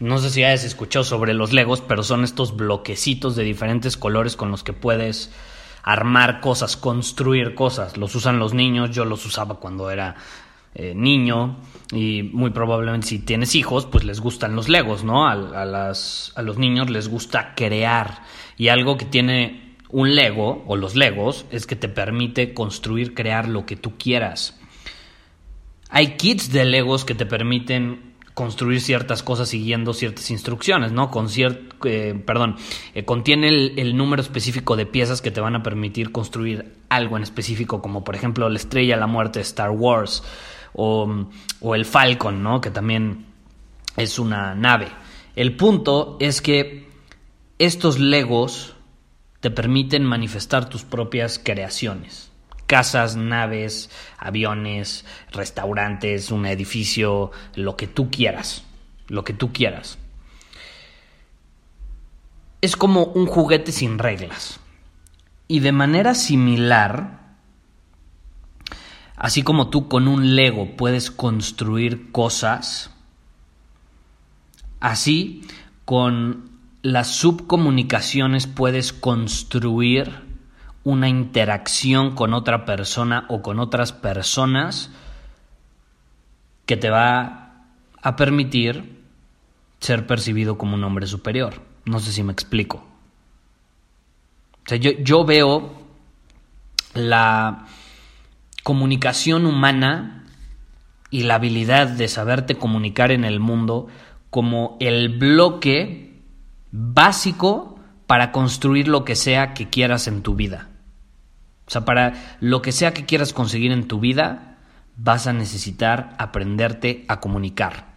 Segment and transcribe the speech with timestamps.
[0.00, 4.36] No sé si hayas escuchado sobre los Legos, pero son estos bloquecitos de diferentes colores
[4.36, 5.32] con los que puedes
[5.82, 7.96] armar cosas, construir cosas.
[7.96, 10.14] Los usan los niños, yo los usaba cuando era
[10.74, 11.56] eh, niño
[11.92, 15.26] y muy probablemente si tienes hijos, pues les gustan los Legos, ¿no?
[15.26, 18.22] A, las, a los niños les gusta crear
[18.56, 23.48] y algo que tiene un Lego o los Legos es que te permite construir, crear
[23.48, 24.60] lo que tú quieras.
[25.90, 31.10] Hay kits de Legos que te permiten construir ciertas cosas siguiendo ciertas instrucciones, ¿no?
[31.10, 32.54] Con eh, perdón,
[32.94, 37.24] eh, contiene el, número específico de piezas que te van a permitir construir algo en
[37.24, 40.22] específico, como por ejemplo la estrella la muerte de Star Wars
[40.72, 41.26] o,
[41.60, 42.60] o el Falcon, ¿no?
[42.60, 43.26] Que también
[43.96, 44.86] es una nave.
[45.34, 46.86] El punto es que
[47.58, 48.76] estos Legos
[49.40, 52.30] te permiten manifestar tus propias creaciones
[52.68, 58.62] casas, naves, aviones, restaurantes, un edificio, lo que tú quieras,
[59.08, 59.98] lo que tú quieras.
[62.60, 64.60] Es como un juguete sin reglas.
[65.48, 67.20] Y de manera similar,
[69.16, 72.90] así como tú con un Lego puedes construir cosas,
[74.78, 75.42] así
[75.86, 76.50] con
[76.82, 80.27] las subcomunicaciones puedes construir
[80.88, 84.90] una interacción con otra persona o con otras personas
[86.64, 87.66] que te va
[88.00, 89.02] a permitir
[89.80, 91.60] ser percibido como un hombre superior.
[91.84, 92.78] No sé si me explico.
[94.64, 95.74] O sea, yo, yo veo
[96.94, 97.66] la
[98.62, 100.24] comunicación humana
[101.10, 103.88] y la habilidad de saberte comunicar en el mundo
[104.30, 106.22] como el bloque
[106.72, 110.67] básico para construir lo que sea que quieras en tu vida.
[111.68, 114.56] O sea, para lo que sea que quieras conseguir en tu vida,
[114.96, 117.88] vas a necesitar aprenderte a comunicar.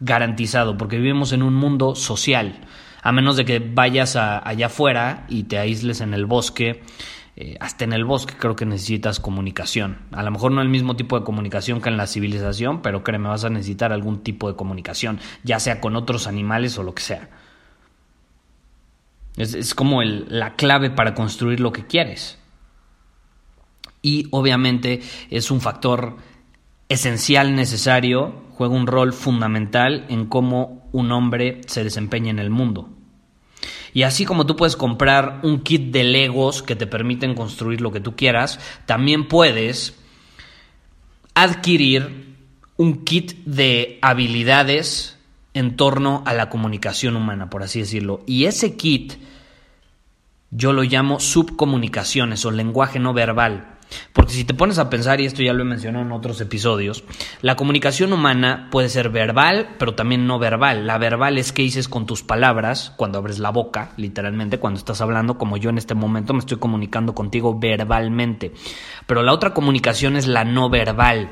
[0.00, 2.58] Garantizado, porque vivimos en un mundo social.
[3.00, 6.82] A menos de que vayas allá afuera y te aísles en el bosque,
[7.36, 9.98] eh, hasta en el bosque creo que necesitas comunicación.
[10.10, 13.28] A lo mejor no el mismo tipo de comunicación que en la civilización, pero créeme,
[13.28, 17.02] vas a necesitar algún tipo de comunicación, ya sea con otros animales o lo que
[17.02, 17.30] sea.
[19.36, 22.41] Es, como la clave para construir lo que quieres
[24.02, 26.16] y obviamente es un factor
[26.88, 32.90] esencial, necesario, juega un rol fundamental en cómo un hombre se desempeña en el mundo.
[33.94, 37.92] Y así como tú puedes comprar un kit de Legos que te permiten construir lo
[37.92, 39.94] que tú quieras, también puedes
[41.34, 42.36] adquirir
[42.76, 45.18] un kit de habilidades
[45.54, 48.22] en torno a la comunicación humana, por así decirlo.
[48.26, 49.14] Y ese kit
[50.50, 53.71] yo lo llamo subcomunicaciones o lenguaje no verbal.
[54.12, 57.04] Porque si te pones a pensar, y esto ya lo he mencionado en otros episodios,
[57.40, 60.86] la comunicación humana puede ser verbal, pero también no verbal.
[60.86, 65.00] La verbal es que dices con tus palabras, cuando abres la boca, literalmente, cuando estás
[65.00, 68.52] hablando, como yo en este momento me estoy comunicando contigo verbalmente.
[69.06, 71.30] Pero la otra comunicación es la no verbal.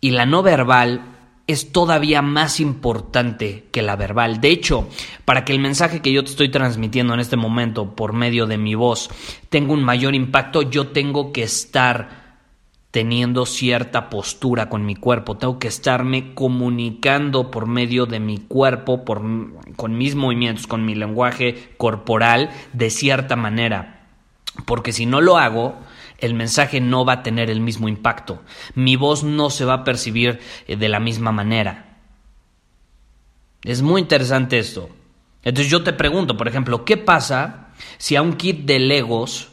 [0.00, 1.17] Y la no verbal
[1.48, 4.40] es todavía más importante que la verbal.
[4.40, 4.86] De hecho,
[5.24, 8.58] para que el mensaje que yo te estoy transmitiendo en este momento por medio de
[8.58, 9.08] mi voz
[9.48, 12.28] tenga un mayor impacto, yo tengo que estar
[12.90, 19.04] teniendo cierta postura con mi cuerpo, tengo que estarme comunicando por medio de mi cuerpo,
[19.04, 24.06] con mis movimientos, con mi lenguaje corporal, de cierta manera.
[24.66, 25.76] Porque si no lo hago,
[26.18, 28.42] el mensaje no va a tener el mismo impacto.
[28.74, 31.96] Mi voz no se va a percibir eh, de la misma manera.
[33.62, 34.90] Es muy interesante esto.
[35.42, 39.48] Entonces yo te pregunto, por ejemplo, ¿qué pasa si a un kit de Legos,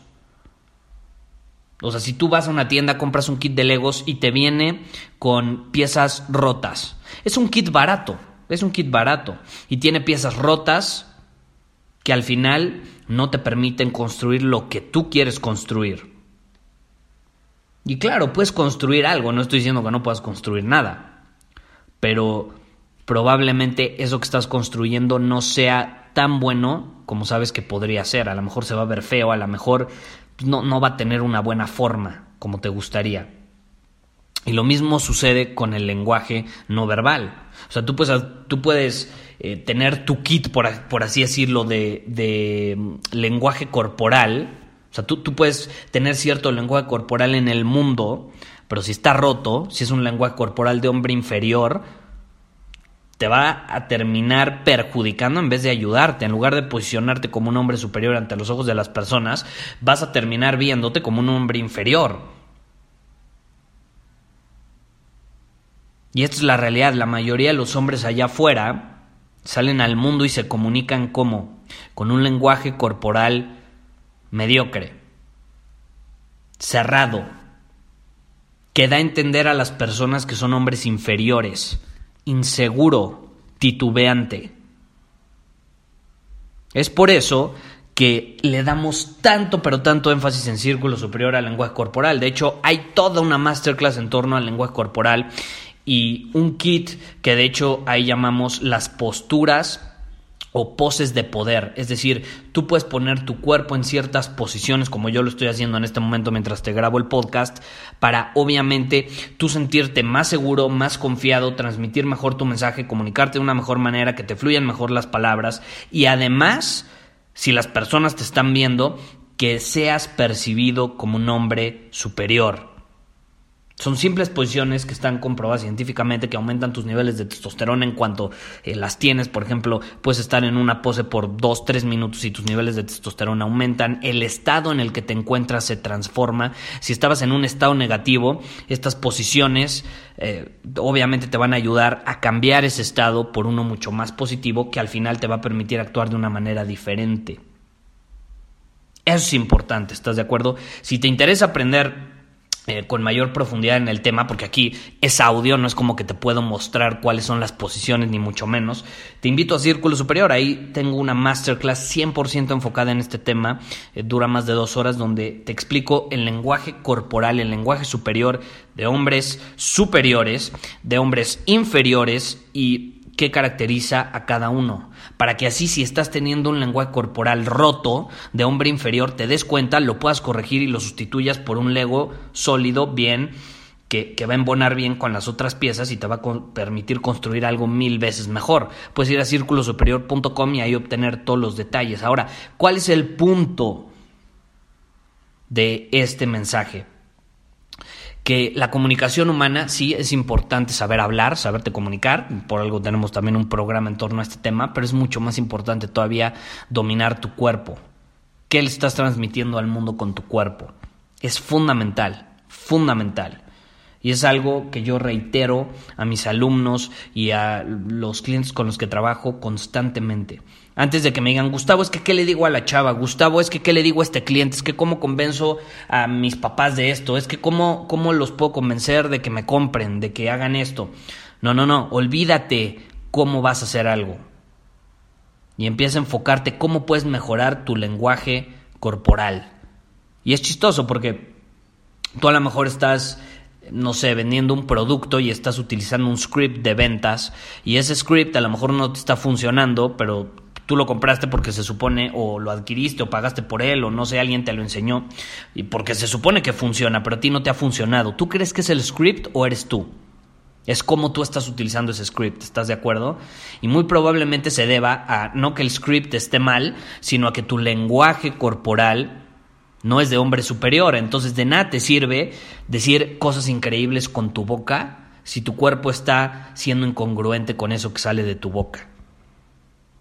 [1.82, 4.32] o sea, si tú vas a una tienda, compras un kit de Legos y te
[4.32, 4.84] viene
[5.20, 6.98] con piezas rotas?
[7.24, 8.18] Es un kit barato,
[8.50, 9.38] Es un kit barato
[9.70, 11.12] y tiene piezas rotas
[12.04, 16.15] que al final no te permiten construir lo que tú quieres construir.
[17.86, 21.24] Y claro, puedes construir algo, no estoy diciendo que no puedas construir nada,
[22.00, 22.56] pero
[23.06, 28.30] probablemente eso que estás construyendo no sea tan bueno como sabes que podría ser.
[28.30, 29.90] A lo mejor se va a ver feo, a lo mejor
[30.44, 33.30] no, no va a tener una buena forma como te gustaría.
[34.46, 37.34] Y lo mismo sucede con el lenguaje no verbal.
[37.68, 42.04] O sea, tú puedes, tú puedes eh, tener tu kit, por, por así decirlo, de,
[42.08, 44.65] de, mm, lenguaje corporal.
[44.96, 48.32] O sea, tú, tú puedes tener cierto lenguaje corporal en el mundo,
[48.70, 51.84] pero si está roto, si es un lenguaje corporal de hombre inferior,
[53.18, 56.24] te va a terminar perjudicando en vez de ayudarte.
[56.24, 59.46] En lugar de posicionarte como un hombre superior ante los ojos de las personas,
[59.82, 62.22] vas a terminar viéndote como un hombre inferior.
[66.14, 69.10] Y esta es la realidad, la mayoría de los hombres allá afuera
[69.44, 71.60] salen al mundo y se comunican como
[71.96, 73.65] con un lenguaje corporal
[74.36, 74.94] mediocre,
[76.60, 77.26] cerrado,
[78.74, 81.80] que da a entender a las personas que son hombres inferiores,
[82.26, 84.52] inseguro, titubeante.
[86.74, 87.56] Es por eso
[87.94, 92.20] que le damos tanto, pero tanto énfasis en círculo superior al lenguaje corporal.
[92.20, 95.30] De hecho, hay toda una masterclass en torno al lenguaje corporal
[95.86, 99.95] y un kit que de hecho ahí llamamos las posturas
[100.58, 102.24] o poses de poder, es decir,
[102.54, 106.00] tú puedes poner tu cuerpo en ciertas posiciones como yo lo estoy haciendo en este
[106.00, 107.62] momento mientras te grabo el podcast
[108.00, 113.54] para obviamente tú sentirte más seguro, más confiado, transmitir mejor tu mensaje, comunicarte de una
[113.54, 115.62] mejor manera, que te fluyan mejor las palabras.
[115.92, 116.90] Y además,
[117.34, 118.98] si las personas te están viendo,
[119.36, 122.75] que seas percibido como un hombre superior,
[123.78, 128.32] son simples posiciones que están comprobadas científicamente que aumentan tus niveles de testosterona en cuanto
[128.64, 129.28] eh, las tienes.
[129.28, 132.84] Por ejemplo, puedes estar en una pose por 2, 3 minutos y tus niveles de
[132.84, 134.00] testosterona aumentan.
[134.02, 136.54] El estado en el que te encuentras se transforma.
[136.80, 139.84] Si estabas en un estado negativo, estas posiciones
[140.18, 144.72] eh, obviamente te van a ayudar a cambiar ese estado por uno mucho más positivo
[144.72, 147.42] que al final te va a permitir actuar de una manera diferente.
[149.04, 150.56] Eso es importante, ¿estás de acuerdo?
[150.82, 152.15] Si te interesa aprender
[152.68, 156.04] eh, con mayor profundidad en el tema, porque aquí es audio, no es como que
[156.04, 158.86] te puedo mostrar cuáles son las posiciones, ni mucho menos.
[159.20, 163.60] Te invito a Círculo Superior, ahí tengo una masterclass 100% enfocada en este tema,
[163.94, 168.42] eh, dura más de dos horas, donde te explico el lenguaje corporal, el lenguaje superior
[168.74, 170.52] de hombres superiores,
[170.82, 176.50] de hombres inferiores y qué caracteriza a cada uno, para que así si estás teniendo
[176.50, 180.80] un lenguaje corporal roto de hombre inferior, te des cuenta, lo puedas corregir y lo
[180.80, 183.32] sustituyas por un lego sólido, bien,
[183.88, 187.02] que, que, va a embonar bien con las otras piezas y te va a permitir
[187.02, 188.70] construir algo mil veces mejor.
[188.94, 192.04] Puedes ir a círculosuperior.com y ahí obtener todos los detalles.
[192.04, 192.28] Ahora,
[192.58, 193.86] ¿cuál es el punto
[195.50, 196.86] de este mensaje?
[198.26, 203.36] Que la comunicación humana sí es importante saber hablar, saberte comunicar, por algo tenemos también
[203.36, 206.34] un programa en torno a este tema, pero es mucho más importante todavía
[206.72, 207.78] dominar tu cuerpo.
[208.50, 210.72] ¿Qué le estás transmitiendo al mundo con tu cuerpo?
[211.22, 213.44] Es fundamental, fundamental.
[214.06, 215.68] Y es algo que yo reitero
[215.98, 220.44] a mis alumnos y a los clientes con los que trabajo constantemente.
[220.76, 223.42] Antes de que me digan, Gustavo, es que qué le digo a la chava, Gustavo,
[223.42, 225.58] es que qué le digo a este cliente, es que cómo convenzo
[225.90, 229.48] a mis papás de esto, es que cómo, cómo los puedo convencer de que me
[229.48, 230.92] compren, de que hagan esto.
[231.42, 234.18] No, no, no, olvídate cómo vas a hacer algo.
[235.58, 239.52] Y empieza a enfocarte cómo puedes mejorar tu lenguaje corporal.
[240.24, 241.34] Y es chistoso porque
[242.20, 243.20] tú a lo mejor estás
[243.72, 248.36] no sé, vendiendo un producto y estás utilizando un script de ventas y ese script
[248.36, 250.32] a lo mejor no te está funcionando, pero
[250.66, 254.06] tú lo compraste porque se supone o lo adquiriste o pagaste por él o no
[254.06, 255.08] sé, alguien te lo enseñó
[255.54, 258.16] y porque se supone que funciona, pero a ti no te ha funcionado.
[258.16, 259.88] ¿Tú crees que es el script o eres tú?
[260.66, 263.20] Es como tú estás utilizando ese script, ¿estás de acuerdo?
[263.62, 267.44] Y muy probablemente se deba a no que el script esté mal, sino a que
[267.44, 269.25] tu lenguaje corporal
[269.86, 270.96] no es de hombre superior.
[270.96, 272.34] Entonces de nada te sirve
[272.68, 278.00] decir cosas increíbles con tu boca si tu cuerpo está siendo incongruente con eso que
[278.00, 278.88] sale de tu boca.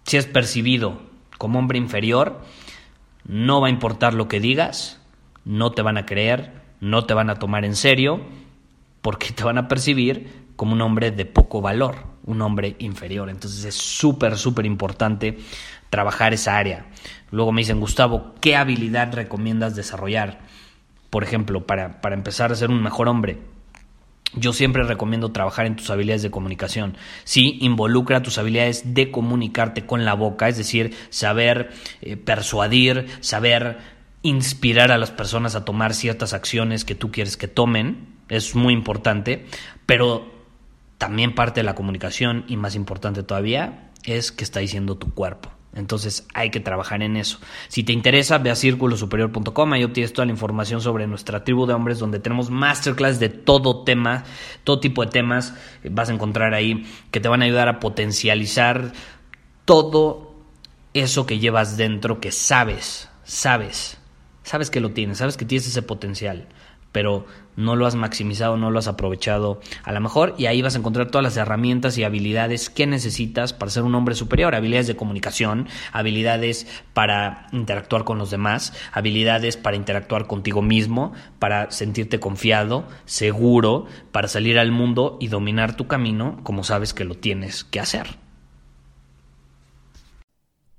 [0.03, 1.03] Si es percibido
[1.37, 2.41] como hombre inferior,
[3.25, 4.99] no va a importar lo que digas,
[5.43, 8.21] no te van a creer, no te van a tomar en serio,
[9.03, 13.29] porque te van a percibir como un hombre de poco valor, un hombre inferior.
[13.29, 15.37] Entonces es súper, súper importante
[15.89, 16.87] trabajar esa área.
[17.31, 20.39] Luego me dicen, Gustavo, ¿qué habilidad recomiendas desarrollar?
[21.09, 23.39] Por ejemplo, para, para empezar a ser un mejor hombre.
[24.37, 26.97] yo siempre recomiendo trabajar en tus habilidades de comunicación.
[27.23, 31.69] Sí, involucra tus habilidades de comunicarte con la boca, es decir, saber
[32.01, 33.77] eh, persuadir, saber
[34.23, 38.15] inspirar a las personas a tomar ciertas acciones que tú quieres que tomen.
[38.27, 39.45] Es muy importante,
[39.85, 40.34] pero
[40.97, 45.51] también parte de la comunicación y más importante todavía es que está diciendo tu cuerpo.
[45.73, 47.39] Entonces hay que trabajar en eso.
[47.67, 51.73] Si te interesa, ve a círculosuperior.com y obtienes toda la información sobre nuestra tribu de
[51.73, 54.23] hombres donde tenemos masterclass de todo tema,
[54.63, 55.53] todo tipo de temas.
[55.83, 58.93] Vas a encontrar ahí que te van a ayudar a potencializar
[59.65, 60.33] todo
[60.93, 63.97] eso que llevas dentro, que sabes, sabes,
[64.43, 66.47] sabes que lo tienes, sabes que tienes ese potencial
[66.95, 70.75] pero no lo has maximizado, no lo has aprovechado a lo mejor y ahí vas
[70.75, 74.87] a encontrar todas las herramientas y habilidades que necesitas para ser un hombre superior, habilidades
[74.87, 82.19] de comunicación, habilidades para interactuar con los demás, habilidades para interactuar contigo mismo, para sentirte
[82.19, 87.63] confiado, seguro, para salir al mundo y dominar tu camino como sabes que lo tienes
[87.63, 88.24] que hacer.